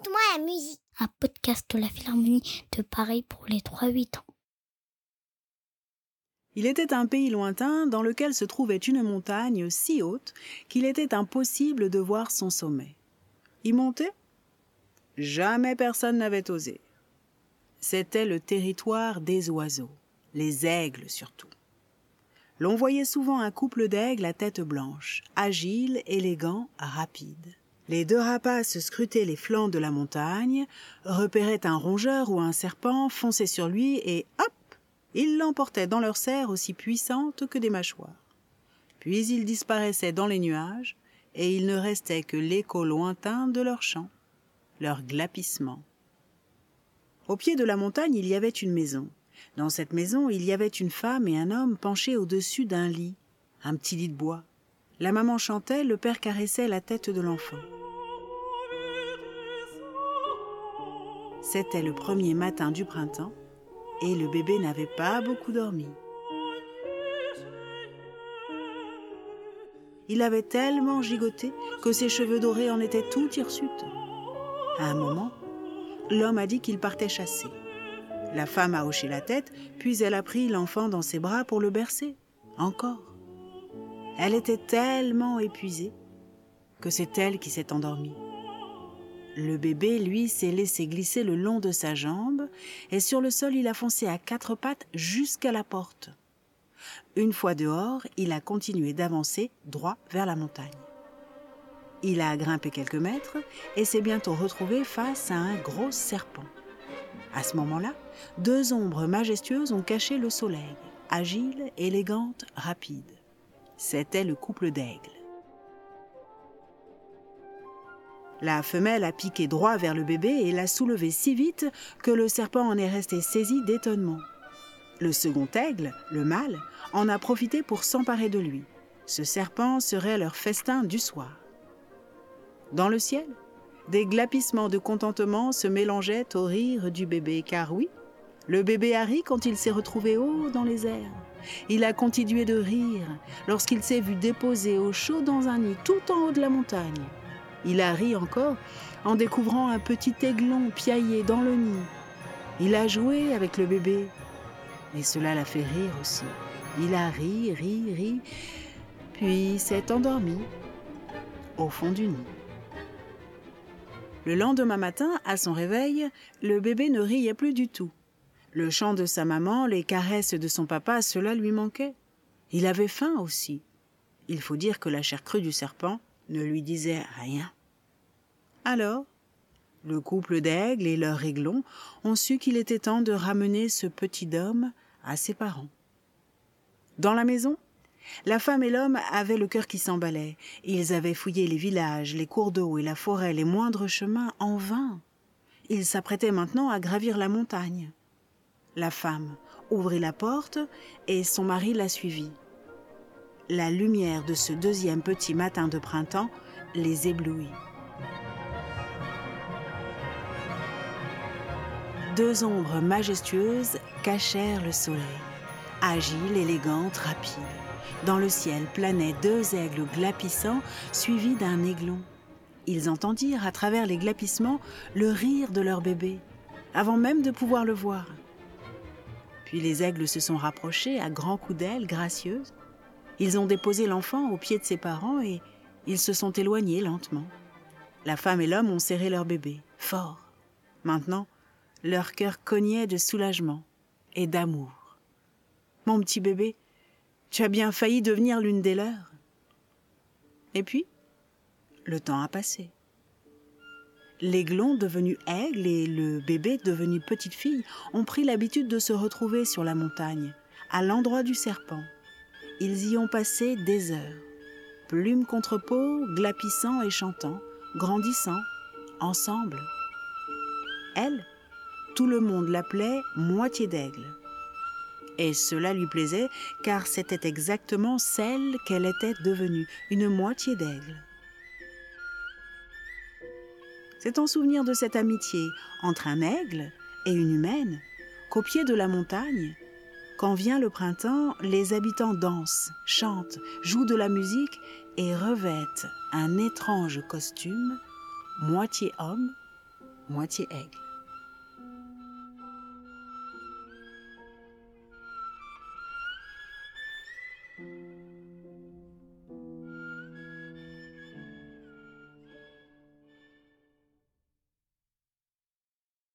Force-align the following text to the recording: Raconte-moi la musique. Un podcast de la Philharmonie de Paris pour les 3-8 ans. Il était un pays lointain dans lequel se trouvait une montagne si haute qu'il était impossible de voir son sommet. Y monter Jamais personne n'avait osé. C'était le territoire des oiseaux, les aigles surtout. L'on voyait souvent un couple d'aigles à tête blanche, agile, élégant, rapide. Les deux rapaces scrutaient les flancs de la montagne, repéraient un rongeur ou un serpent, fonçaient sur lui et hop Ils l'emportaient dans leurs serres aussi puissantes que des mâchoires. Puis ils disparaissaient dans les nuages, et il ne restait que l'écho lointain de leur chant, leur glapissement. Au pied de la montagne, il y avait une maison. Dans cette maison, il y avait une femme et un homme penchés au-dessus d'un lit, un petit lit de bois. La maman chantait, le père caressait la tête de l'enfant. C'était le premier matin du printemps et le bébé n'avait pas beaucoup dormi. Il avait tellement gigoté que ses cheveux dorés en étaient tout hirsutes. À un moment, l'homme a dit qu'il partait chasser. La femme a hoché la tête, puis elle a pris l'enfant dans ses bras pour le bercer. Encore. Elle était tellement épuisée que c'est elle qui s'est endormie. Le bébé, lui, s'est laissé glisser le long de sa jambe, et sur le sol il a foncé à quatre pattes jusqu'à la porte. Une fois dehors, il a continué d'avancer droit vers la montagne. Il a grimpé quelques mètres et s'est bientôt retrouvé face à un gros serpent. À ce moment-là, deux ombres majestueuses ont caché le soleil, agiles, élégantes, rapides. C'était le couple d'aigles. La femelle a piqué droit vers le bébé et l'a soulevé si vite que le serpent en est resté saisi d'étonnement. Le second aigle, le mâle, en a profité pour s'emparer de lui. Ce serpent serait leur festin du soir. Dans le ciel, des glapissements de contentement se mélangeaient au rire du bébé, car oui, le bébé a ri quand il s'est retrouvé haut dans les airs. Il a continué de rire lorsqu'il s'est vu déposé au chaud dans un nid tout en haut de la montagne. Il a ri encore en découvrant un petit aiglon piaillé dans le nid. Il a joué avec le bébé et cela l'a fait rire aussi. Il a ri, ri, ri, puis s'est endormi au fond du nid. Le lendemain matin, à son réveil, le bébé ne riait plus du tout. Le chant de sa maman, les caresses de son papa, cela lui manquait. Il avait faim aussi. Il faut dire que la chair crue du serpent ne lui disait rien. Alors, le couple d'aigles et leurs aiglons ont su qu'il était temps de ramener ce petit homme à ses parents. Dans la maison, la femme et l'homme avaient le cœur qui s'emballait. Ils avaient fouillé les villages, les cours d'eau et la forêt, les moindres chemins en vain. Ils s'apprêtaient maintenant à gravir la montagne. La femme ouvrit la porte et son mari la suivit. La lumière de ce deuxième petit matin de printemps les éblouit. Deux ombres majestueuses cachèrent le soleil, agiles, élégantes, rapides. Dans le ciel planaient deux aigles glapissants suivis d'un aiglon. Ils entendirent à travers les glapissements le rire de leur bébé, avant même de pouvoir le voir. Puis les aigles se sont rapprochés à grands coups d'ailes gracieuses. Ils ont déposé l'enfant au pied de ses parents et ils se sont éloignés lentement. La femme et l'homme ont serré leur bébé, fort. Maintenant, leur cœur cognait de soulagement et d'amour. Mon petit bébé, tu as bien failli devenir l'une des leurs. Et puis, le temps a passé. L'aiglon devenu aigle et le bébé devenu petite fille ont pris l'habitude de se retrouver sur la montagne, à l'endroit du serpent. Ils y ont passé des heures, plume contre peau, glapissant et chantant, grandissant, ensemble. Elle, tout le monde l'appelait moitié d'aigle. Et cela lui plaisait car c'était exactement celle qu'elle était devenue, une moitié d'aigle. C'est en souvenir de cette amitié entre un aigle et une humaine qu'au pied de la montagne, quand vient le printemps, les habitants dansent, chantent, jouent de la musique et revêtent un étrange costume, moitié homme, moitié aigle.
Raconte-moi 0.00 0.20
la 0.38 0.44
musique. 0.44 0.80
Un 0.98 1.08
podcast 1.18 1.66
de 1.74 1.78
la 1.78 1.88
Philharmonie 1.88 2.64
de 2.74 2.80
Paris 2.80 3.22
pour 3.28 3.44
les 3.48 3.58
3-8 3.58 4.18
ans. 4.18 4.34
Il 6.54 6.64
était 6.64 6.94
un 6.94 7.04
pays 7.04 7.28
lointain 7.28 7.86
dans 7.86 8.00
lequel 8.00 8.32
se 8.32 8.46
trouvait 8.46 8.78
une 8.78 9.02
montagne 9.02 9.68
si 9.68 10.00
haute 10.00 10.32
qu'il 10.70 10.86
était 10.86 11.12
impossible 11.12 11.90
de 11.90 11.98
voir 11.98 12.30
son 12.30 12.48
sommet. 12.48 12.96
Y 13.64 13.74
monter 13.74 14.08
Jamais 15.18 15.76
personne 15.76 16.16
n'avait 16.16 16.50
osé. 16.50 16.80
C'était 17.80 18.26
le 18.26 18.40
territoire 18.40 19.20
des 19.20 19.50
oiseaux, 19.50 19.90
les 20.32 20.64
aigles 20.64 21.10
surtout. 21.10 21.50
L'on 22.58 22.74
voyait 22.74 23.04
souvent 23.04 23.40
un 23.40 23.50
couple 23.50 23.88
d'aigles 23.88 24.24
à 24.24 24.32
tête 24.32 24.62
blanche, 24.62 25.22
agile, 25.36 26.02
élégant, 26.06 26.70
rapide. 26.78 27.54
Les 27.90 28.04
deux 28.04 28.20
rapaces 28.20 28.78
scrutaient 28.78 29.24
les 29.24 29.34
flancs 29.34 29.68
de 29.68 29.80
la 29.80 29.90
montagne, 29.90 30.68
repéraient 31.04 31.66
un 31.66 31.74
rongeur 31.74 32.30
ou 32.30 32.38
un 32.38 32.52
serpent, 32.52 33.08
fonçaient 33.08 33.48
sur 33.48 33.66
lui 33.66 33.96
et 34.04 34.26
hop 34.38 34.52
Ils 35.14 35.38
l'emportaient 35.38 35.88
dans 35.88 35.98
leurs 35.98 36.16
serres 36.16 36.50
aussi 36.50 36.72
puissantes 36.72 37.48
que 37.48 37.58
des 37.58 37.68
mâchoires. 37.68 38.14
Puis 39.00 39.26
ils 39.26 39.44
disparaissaient 39.44 40.12
dans 40.12 40.28
les 40.28 40.38
nuages, 40.38 40.96
et 41.34 41.56
il 41.56 41.66
ne 41.66 41.74
restait 41.74 42.22
que 42.22 42.36
l'écho 42.36 42.84
lointain 42.84 43.48
de 43.48 43.60
leur 43.60 43.82
chant, 43.82 44.08
leur 44.78 45.02
glapissement. 45.02 45.82
Au 47.26 47.36
pied 47.36 47.56
de 47.56 47.64
la 47.64 47.76
montagne, 47.76 48.14
il 48.14 48.28
y 48.28 48.36
avait 48.36 48.50
une 48.50 48.72
maison. 48.72 49.08
Dans 49.56 49.68
cette 49.68 49.92
maison, 49.92 50.30
il 50.30 50.44
y 50.44 50.52
avait 50.52 50.68
une 50.68 50.90
femme 50.90 51.26
et 51.26 51.36
un 51.36 51.50
homme 51.50 51.76
penchés 51.76 52.16
au-dessus 52.16 52.66
d'un 52.66 52.86
lit, 52.86 53.16
un 53.64 53.74
petit 53.74 53.96
lit 53.96 54.10
de 54.10 54.14
bois. 54.14 54.44
La 55.00 55.10
maman 55.10 55.38
chantait, 55.38 55.82
le 55.82 55.96
père 55.96 56.20
caressait 56.20 56.68
la 56.68 56.80
tête 56.80 57.10
de 57.10 57.20
l'enfant. 57.20 57.56
C'était 61.52 61.82
le 61.82 61.92
premier 61.92 62.32
matin 62.32 62.70
du 62.70 62.84
printemps 62.84 63.32
et 64.02 64.14
le 64.14 64.28
bébé 64.28 64.60
n'avait 64.60 64.86
pas 64.86 65.20
beaucoup 65.20 65.50
dormi. 65.50 65.88
Il 70.08 70.22
avait 70.22 70.44
tellement 70.44 71.02
gigoté 71.02 71.52
que 71.82 71.90
ses 71.90 72.08
cheveux 72.08 72.38
dorés 72.38 72.70
en 72.70 72.78
étaient 72.78 73.08
tout 73.10 73.28
hirsutes. 73.36 73.84
À 74.78 74.90
un 74.90 74.94
moment, 74.94 75.32
l'homme 76.08 76.38
a 76.38 76.46
dit 76.46 76.60
qu'il 76.60 76.78
partait 76.78 77.08
chasser. 77.08 77.48
La 78.32 78.46
femme 78.46 78.76
a 78.76 78.86
hoché 78.86 79.08
la 79.08 79.20
tête, 79.20 79.50
puis 79.80 80.04
elle 80.04 80.14
a 80.14 80.22
pris 80.22 80.46
l'enfant 80.46 80.88
dans 80.88 81.02
ses 81.02 81.18
bras 81.18 81.44
pour 81.44 81.60
le 81.60 81.70
bercer. 81.70 82.16
Encore. 82.58 83.02
Elle 84.18 84.34
était 84.34 84.56
tellement 84.68 85.40
épuisée 85.40 85.92
que 86.80 86.90
c'est 86.90 87.18
elle 87.18 87.40
qui 87.40 87.50
s'est 87.50 87.72
endormie. 87.72 88.29
Le 89.36 89.56
bébé, 89.56 89.98
lui, 89.98 90.28
s'est 90.28 90.50
laissé 90.50 90.86
glisser 90.86 91.22
le 91.22 91.36
long 91.36 91.60
de 91.60 91.70
sa 91.70 91.94
jambe, 91.94 92.48
et 92.90 93.00
sur 93.00 93.20
le 93.20 93.30
sol 93.30 93.54
il 93.54 93.68
a 93.68 93.74
foncé 93.74 94.06
à 94.06 94.18
quatre 94.18 94.54
pattes 94.54 94.86
jusqu'à 94.94 95.52
la 95.52 95.64
porte. 95.64 96.10
Une 97.16 97.32
fois 97.32 97.54
dehors, 97.54 98.06
il 98.16 98.32
a 98.32 98.40
continué 98.40 98.92
d'avancer 98.92 99.50
droit 99.66 99.96
vers 100.10 100.26
la 100.26 100.36
montagne. 100.36 100.70
Il 102.02 102.20
a 102.20 102.36
grimpé 102.36 102.70
quelques 102.70 102.94
mètres 102.94 103.36
et 103.76 103.84
s'est 103.84 104.00
bientôt 104.00 104.34
retrouvé 104.34 104.84
face 104.84 105.30
à 105.30 105.34
un 105.34 105.56
gros 105.56 105.90
serpent. 105.90 106.44
À 107.34 107.42
ce 107.42 107.56
moment-là, 107.56 107.94
deux 108.38 108.72
ombres 108.72 109.06
majestueuses 109.06 109.72
ont 109.72 109.82
caché 109.82 110.16
le 110.16 110.30
soleil, 110.30 110.76
agiles, 111.10 111.70
élégantes, 111.76 112.46
rapides. 112.54 113.18
C'était 113.76 114.24
le 114.24 114.34
couple 114.34 114.70
d'aigles. 114.70 115.19
La 118.42 118.62
femelle 118.62 119.04
a 119.04 119.12
piqué 119.12 119.46
droit 119.48 119.76
vers 119.76 119.94
le 119.94 120.02
bébé 120.02 120.28
et 120.28 120.52
l'a 120.52 120.66
soulevé 120.66 121.10
si 121.10 121.34
vite 121.34 121.66
que 122.02 122.10
le 122.10 122.26
serpent 122.26 122.66
en 122.66 122.78
est 122.78 122.88
resté 122.88 123.20
saisi 123.20 123.62
d'étonnement. 123.64 124.18
Le 124.98 125.12
second 125.12 125.48
aigle, 125.54 125.92
le 126.10 126.24
mâle, 126.24 126.58
en 126.92 127.08
a 127.08 127.18
profité 127.18 127.62
pour 127.62 127.84
s'emparer 127.84 128.28
de 128.28 128.38
lui. 128.38 128.64
Ce 129.06 129.24
serpent 129.24 129.80
serait 129.80 130.18
leur 130.18 130.36
festin 130.36 130.84
du 130.84 130.98
soir. 130.98 131.38
Dans 132.72 132.88
le 132.88 132.98
ciel, 132.98 133.26
des 133.88 134.06
glapissements 134.06 134.68
de 134.68 134.78
contentement 134.78 135.52
se 135.52 135.66
mélangeaient 135.66 136.36
au 136.36 136.44
rire 136.44 136.90
du 136.90 137.06
bébé, 137.06 137.42
car 137.42 137.74
oui, 137.74 137.88
le 138.46 138.62
bébé 138.62 138.94
a 138.94 139.04
ri 139.04 139.22
quand 139.24 139.46
il 139.46 139.56
s'est 139.56 139.70
retrouvé 139.70 140.16
haut 140.16 140.50
dans 140.50 140.64
les 140.64 140.86
airs. 140.86 141.12
Il 141.68 141.84
a 141.84 141.92
continué 141.92 142.44
de 142.44 142.56
rire 142.56 143.06
lorsqu'il 143.48 143.82
s'est 143.82 144.00
vu 144.00 144.14
déposé 144.14 144.78
au 144.78 144.92
chaud 144.92 145.20
dans 145.20 145.48
un 145.48 145.58
nid 145.58 145.76
tout 145.84 146.00
en 146.10 146.28
haut 146.28 146.32
de 146.32 146.40
la 146.40 146.50
montagne. 146.50 147.04
Il 147.64 147.80
a 147.80 147.92
ri 147.92 148.16
encore 148.16 148.56
en 149.04 149.14
découvrant 149.14 149.68
un 149.68 149.78
petit 149.78 150.14
aiglon 150.22 150.70
piaillé 150.74 151.22
dans 151.22 151.40
le 151.40 151.54
nid. 151.54 151.82
Il 152.60 152.74
a 152.74 152.86
joué 152.86 153.34
avec 153.34 153.56
le 153.56 153.66
bébé 153.66 154.06
et 154.96 155.02
cela 155.02 155.34
l'a 155.34 155.44
fait 155.44 155.64
rire 155.64 155.92
aussi. 156.00 156.24
Il 156.80 156.94
a 156.94 157.08
ri, 157.10 157.52
ri, 157.52 157.94
ri, 157.94 158.20
puis 159.14 159.58
s'est 159.58 159.92
endormi 159.92 160.38
au 161.58 161.68
fond 161.68 161.92
du 161.92 162.08
nid. 162.08 162.24
Le 164.26 164.34
lendemain 164.34 164.76
matin, 164.76 165.10
à 165.24 165.36
son 165.36 165.52
réveil, 165.52 166.08
le 166.42 166.60
bébé 166.60 166.90
ne 166.90 167.00
riait 167.00 167.34
plus 167.34 167.54
du 167.54 167.68
tout. 167.68 167.90
Le 168.52 168.68
chant 168.68 168.94
de 168.94 169.06
sa 169.06 169.24
maman, 169.24 169.66
les 169.66 169.84
caresses 169.84 170.34
de 170.34 170.48
son 170.48 170.66
papa, 170.66 171.02
cela 171.02 171.34
lui 171.34 171.52
manquait. 171.52 171.94
Il 172.52 172.66
avait 172.66 172.88
faim 172.88 173.14
aussi. 173.20 173.62
Il 174.28 174.40
faut 174.40 174.56
dire 174.56 174.78
que 174.78 174.88
la 174.88 175.02
chair 175.02 175.24
crue 175.24 175.40
du 175.40 175.52
serpent 175.52 176.00
ne 176.30 176.42
lui 176.42 176.62
disait 176.62 177.02
rien. 177.20 177.52
Alors, 178.64 179.04
le 179.84 180.00
couple 180.00 180.40
d'aigles 180.40 180.86
et 180.86 180.96
leurs 180.96 181.24
aiglons 181.24 181.62
ont 182.04 182.14
su 182.14 182.38
qu'il 182.38 182.56
était 182.56 182.78
temps 182.78 183.02
de 183.02 183.12
ramener 183.12 183.68
ce 183.68 183.86
petit 183.86 184.28
homme 184.34 184.72
à 185.04 185.16
ses 185.16 185.34
parents. 185.34 185.68
Dans 186.98 187.14
la 187.14 187.24
maison, 187.24 187.56
la 188.26 188.38
femme 188.38 188.62
et 188.62 188.70
l'homme 188.70 188.98
avaient 189.10 189.36
le 189.36 189.46
cœur 189.46 189.66
qui 189.66 189.78
s'emballait. 189.78 190.36
Ils 190.64 190.92
avaient 190.92 191.14
fouillé 191.14 191.46
les 191.46 191.56
villages, 191.56 192.14
les 192.14 192.26
cours 192.26 192.52
d'eau 192.52 192.78
et 192.78 192.82
la 192.82 192.94
forêt, 192.94 193.32
les 193.32 193.44
moindres 193.44 193.88
chemins 193.88 194.32
en 194.38 194.56
vain. 194.56 195.00
Ils 195.68 195.86
s'apprêtaient 195.86 196.32
maintenant 196.32 196.68
à 196.68 196.80
gravir 196.80 197.16
la 197.16 197.28
montagne. 197.28 197.90
La 198.76 198.90
femme 198.90 199.36
ouvrit 199.70 200.00
la 200.00 200.12
porte 200.12 200.58
et 201.06 201.24
son 201.24 201.44
mari 201.44 201.72
la 201.72 201.88
suivit. 201.88 202.32
La 203.52 203.68
lumière 203.68 204.24
de 204.24 204.34
ce 204.34 204.52
deuxième 204.52 205.02
petit 205.02 205.34
matin 205.34 205.66
de 205.66 205.80
printemps 205.80 206.30
les 206.76 207.08
éblouit. 207.08 207.50
Deux 212.14 212.44
ombres 212.44 212.80
majestueuses 212.80 213.78
cachèrent 214.04 214.64
le 214.64 214.70
soleil, 214.70 215.00
agiles, 215.82 216.36
élégantes, 216.36 216.96
rapides. 216.96 217.32
Dans 218.06 218.18
le 218.18 218.28
ciel 218.28 218.66
planaient 218.72 219.16
deux 219.20 219.56
aigles 219.56 219.86
glapissants 219.96 220.62
suivis 220.92 221.34
d'un 221.34 221.64
aiglon. 221.64 221.98
Ils 222.68 222.88
entendirent 222.88 223.44
à 223.44 223.50
travers 223.50 223.86
les 223.86 223.96
glapissements 223.96 224.60
le 224.94 225.10
rire 225.10 225.50
de 225.50 225.60
leur 225.60 225.80
bébé, 225.80 226.20
avant 226.72 226.96
même 226.96 227.20
de 227.20 227.32
pouvoir 227.32 227.64
le 227.64 227.72
voir. 227.72 228.06
Puis 229.44 229.60
les 229.60 229.82
aigles 229.82 230.06
se 230.06 230.20
sont 230.20 230.36
rapprochés 230.36 231.00
à 231.00 231.10
grands 231.10 231.36
coups 231.36 231.58
d'ailes 231.58 231.88
gracieuses. 231.88 232.54
Ils 233.20 233.38
ont 233.38 233.44
déposé 233.44 233.86
l'enfant 233.86 234.30
au 234.30 234.38
pied 234.38 234.58
de 234.58 234.64
ses 234.64 234.78
parents 234.78 235.20
et 235.20 235.42
ils 235.86 235.98
se 235.98 236.14
sont 236.14 236.32
éloignés 236.32 236.80
lentement. 236.80 237.26
La 238.06 238.16
femme 238.16 238.40
et 238.40 238.46
l'homme 238.46 238.70
ont 238.70 238.78
serré 238.78 239.10
leur 239.10 239.26
bébé, 239.26 239.60
fort. 239.76 240.18
Maintenant, 240.84 241.26
leur 241.84 242.12
cœur 242.12 242.42
cognait 242.42 242.86
de 242.86 242.96
soulagement 242.96 243.62
et 244.14 244.26
d'amour. 244.26 244.98
Mon 245.84 246.00
petit 246.00 246.20
bébé, 246.20 246.56
tu 247.28 247.42
as 247.42 247.48
bien 247.48 247.72
failli 247.72 248.00
devenir 248.00 248.40
l'une 248.40 248.62
des 248.62 248.74
leurs. 248.74 249.12
Et 250.54 250.62
puis, 250.62 250.86
le 251.84 252.00
temps 252.00 252.22
a 252.22 252.28
passé. 252.28 252.70
L'aiglon 254.22 254.74
devenu 254.74 255.18
aigle 255.26 255.66
et 255.66 255.86
le 255.86 256.20
bébé 256.20 256.58
devenu 256.58 257.00
petite 257.00 257.34
fille 257.34 257.64
ont 257.92 258.04
pris 258.04 258.24
l'habitude 258.24 258.68
de 258.68 258.78
se 258.78 258.92
retrouver 258.92 259.44
sur 259.44 259.62
la 259.62 259.74
montagne, 259.74 260.34
à 260.70 260.82
l'endroit 260.82 261.22
du 261.22 261.34
serpent. 261.34 261.82
Ils 262.62 262.90
y 262.90 262.98
ont 262.98 263.08
passé 263.08 263.56
des 263.56 263.90
heures, 263.90 264.22
plume 264.86 265.24
contre 265.24 265.56
peau, 265.56 266.04
glapissant 266.14 266.82
et 266.82 266.90
chantant, 266.90 267.40
grandissant, 267.74 268.42
ensemble. 269.00 269.58
Elle, 270.94 271.24
tout 271.96 272.06
le 272.06 272.20
monde 272.20 272.48
l'appelait 272.48 273.00
moitié 273.16 273.66
d'aigle. 273.66 274.04
Et 275.16 275.32
cela 275.32 275.72
lui 275.72 275.86
plaisait 275.86 276.28
car 276.62 276.86
c'était 276.86 277.26
exactement 277.26 277.96
celle 277.96 278.58
qu'elle 278.66 278.84
était 278.84 279.14
devenue, 279.24 279.66
une 279.90 280.08
moitié 280.08 280.54
d'aigle. 280.54 281.02
C'est 284.00 284.18
en 284.18 284.26
souvenir 284.26 284.64
de 284.64 284.74
cette 284.74 284.96
amitié 284.96 285.48
entre 285.82 286.08
un 286.08 286.20
aigle 286.20 286.70
et 287.06 287.12
une 287.12 287.34
humaine 287.34 287.80
qu'au 288.28 288.42
pied 288.42 288.64
de 288.64 288.74
la 288.74 288.86
montagne, 288.86 289.56
quand 290.20 290.34
vient 290.34 290.58
le 290.58 290.68
printemps, 290.68 291.34
les 291.40 291.72
habitants 291.72 292.12
dansent, 292.12 292.72
chantent, 292.84 293.38
jouent 293.62 293.86
de 293.86 293.94
la 293.94 294.10
musique 294.10 294.60
et 294.98 295.16
revêtent 295.16 295.86
un 296.12 296.36
étrange 296.36 297.00
costume, 297.08 297.78
moitié 298.42 298.92
homme, 298.98 299.32
moitié 300.10 300.46
aigle. 300.50 300.89